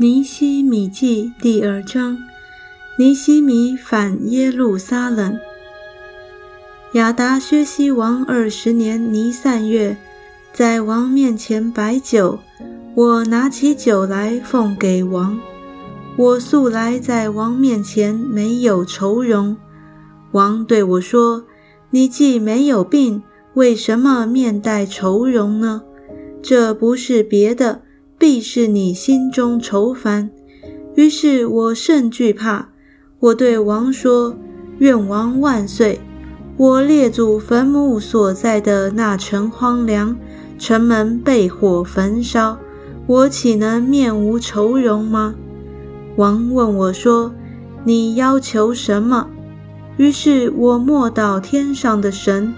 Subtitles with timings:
[0.00, 2.16] 尼西米记第二章：
[2.98, 5.36] 尼西米反耶路撒冷。
[6.92, 9.96] 亚达薛西王二十年尼散月，
[10.52, 12.38] 在王面前摆酒，
[12.94, 15.38] 我拿起酒来奉给王。
[16.16, 19.56] 我素来在王面前没有愁容。
[20.32, 21.44] 王对我说
[21.90, 23.22] ：“你既没有病，
[23.58, 25.82] 为什么面带愁容呢？
[26.40, 27.82] 这不是别的。”
[28.20, 30.28] 必是你心中愁烦，
[30.96, 32.70] 于是我甚惧怕。
[33.20, 34.36] 我对王说
[34.78, 36.00] ：“愿王万岁！
[36.56, 40.16] 我列祖坟墓所在的那城荒凉，
[40.58, 42.58] 城门被火焚烧，
[43.06, 45.36] 我岂能面无愁容吗？”
[46.18, 47.32] 王问我说
[47.86, 49.28] ：“你要求什么？”
[49.96, 52.52] 于是我默祷天上的神。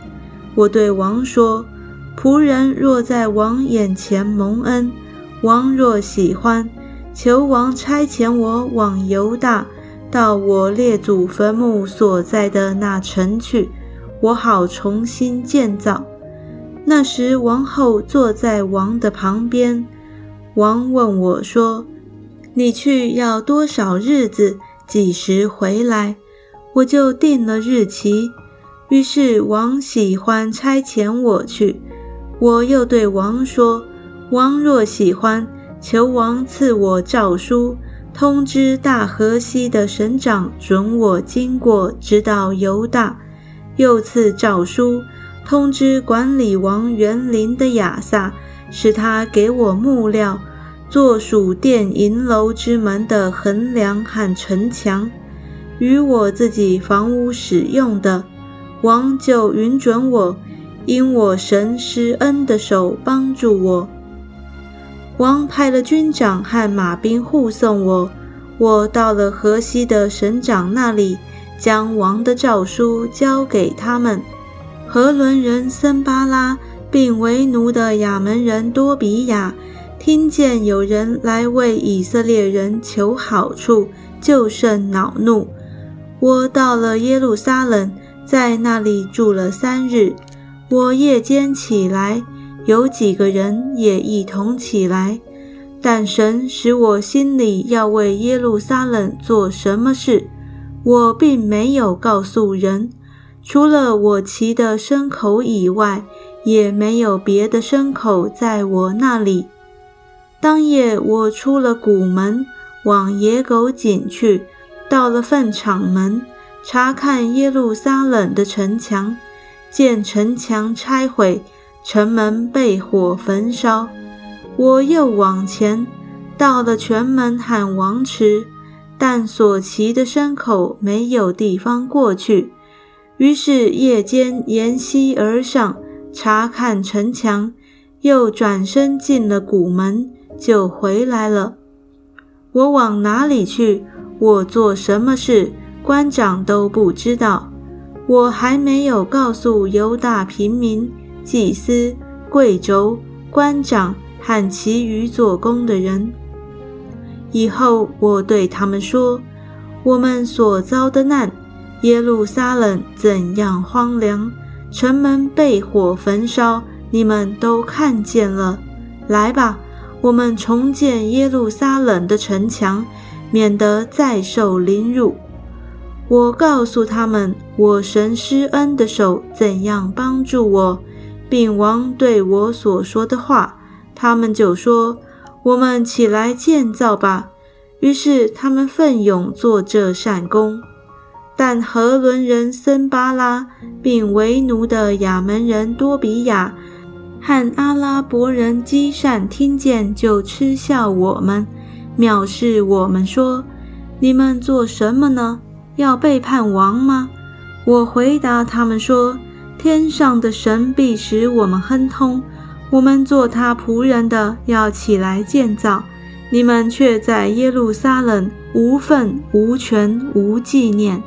[0.61, 1.65] 我对王说
[2.21, 4.93] ：“仆人若在王眼前蒙恩。”
[5.41, 6.69] 王若喜欢，
[7.15, 9.67] 求王差遣我往犹大，
[10.11, 13.71] 到我列祖坟墓所在的那城去，
[14.21, 16.05] 我好重新建造。
[16.85, 19.87] 那时王后坐在王的旁边，
[20.57, 21.87] 王问我说
[22.53, 24.59] ：“你去要多少日子？
[24.87, 26.17] 几时回来？”
[26.77, 28.31] 我就定了日期。
[28.91, 31.81] 于是王喜欢差遣我去，
[32.41, 33.85] 我又对王说。
[34.31, 35.47] 王若喜欢，
[35.81, 37.77] 求王赐我诏书，
[38.13, 43.17] 通知大河西的省长，准我经过，直到犹大；
[43.77, 45.01] 又赐诏书，
[45.45, 48.33] 通知管理王园林的亚萨，
[48.71, 50.41] 使他给我木料，
[50.89, 55.09] 做属殿银楼之门的横梁和城墙，
[55.79, 58.25] 与我自己房屋使用的。
[58.83, 60.37] 王就允准我，
[60.87, 63.89] 因我神施恩的手帮助我。
[65.19, 68.11] 王派了军长和马兵护送我，
[68.57, 71.19] 我到了河西的省长那里，
[71.59, 74.23] 将王的诏书交给他们。
[74.89, 76.59] 河伦人森巴拉
[76.91, 79.55] 并为奴的亚门人多比亚，
[79.99, 83.89] 听见有人来为以色列人求好处，
[84.21, 85.47] 就甚恼怒。
[86.19, 87.93] 我到了耶路撒冷，
[88.31, 90.15] 在那里住了三日。
[90.69, 92.23] 我夜间起来。
[92.65, 95.19] 有几个人也一同起来，
[95.83, 100.29] 但神使我心里要为耶路撒冷做什么事，
[100.85, 102.91] 我并没有告诉人。
[103.43, 106.05] 除了我骑的牲口以外，
[106.45, 109.47] 也没有别的牲口在我那里。
[110.41, 112.47] 当夜我出了谷门，
[112.85, 114.43] 往野狗井去，
[114.89, 116.23] 到了粪场门，
[116.63, 119.17] 查看耶路撒冷的城墙，
[119.71, 121.43] 见城墙拆毁。
[121.83, 123.89] 城门被火焚烧，
[124.57, 125.87] 我又往前，
[126.37, 128.47] 到了泉门喊王池，
[128.99, 132.53] 但所骑的牲口没有地方过去，
[133.17, 135.75] 于是夜间沿溪而上，
[136.13, 137.55] 查看城墙，
[138.03, 141.55] 又转身进了谷门，就回来了。
[142.53, 143.87] 我往哪里去？
[144.19, 145.51] 我做什么事？
[145.83, 147.51] 官长都不知道。
[148.07, 150.91] 我还没有告诉犹大平民。
[151.23, 151.95] 祭司、
[152.29, 152.97] 贵胄、
[153.31, 156.13] 官长和其余做工的人。
[157.31, 159.21] 以后我对他们说
[159.85, 161.31] ：“我们所遭的难，
[161.83, 164.33] 耶路撒冷怎样荒凉，
[164.73, 168.59] 城门被火焚烧，你们都看见了。
[169.07, 169.57] 来吧，
[170.01, 172.85] 我们重建耶路撒冷的城墙，
[173.31, 175.15] 免得再受凌辱。”
[176.11, 180.79] 我告诉他们，我神施恩的手怎样帮助我。
[181.29, 183.57] 并王对我所说的话，
[183.95, 184.99] 他们就说
[185.45, 187.29] ：“我们起来建造吧。”
[187.79, 190.61] 于是他们奋勇做这善功。
[191.37, 193.47] 但和伦人森巴拉，
[193.81, 196.53] 并为奴的亚门人多比亚
[197.23, 201.47] 和阿拉伯人基善听见，就嗤笑我们，
[201.97, 203.45] 藐视我们，说
[204.01, 205.41] ：“你们做什么呢？
[205.77, 207.11] 要背叛王吗？”
[207.67, 209.19] 我回答他们说。
[209.63, 212.23] 天上的神必使我们亨通，
[212.71, 215.83] 我们做他仆人的要起来建造，
[216.31, 221.03] 你们却在耶路撒冷无份无权无纪念。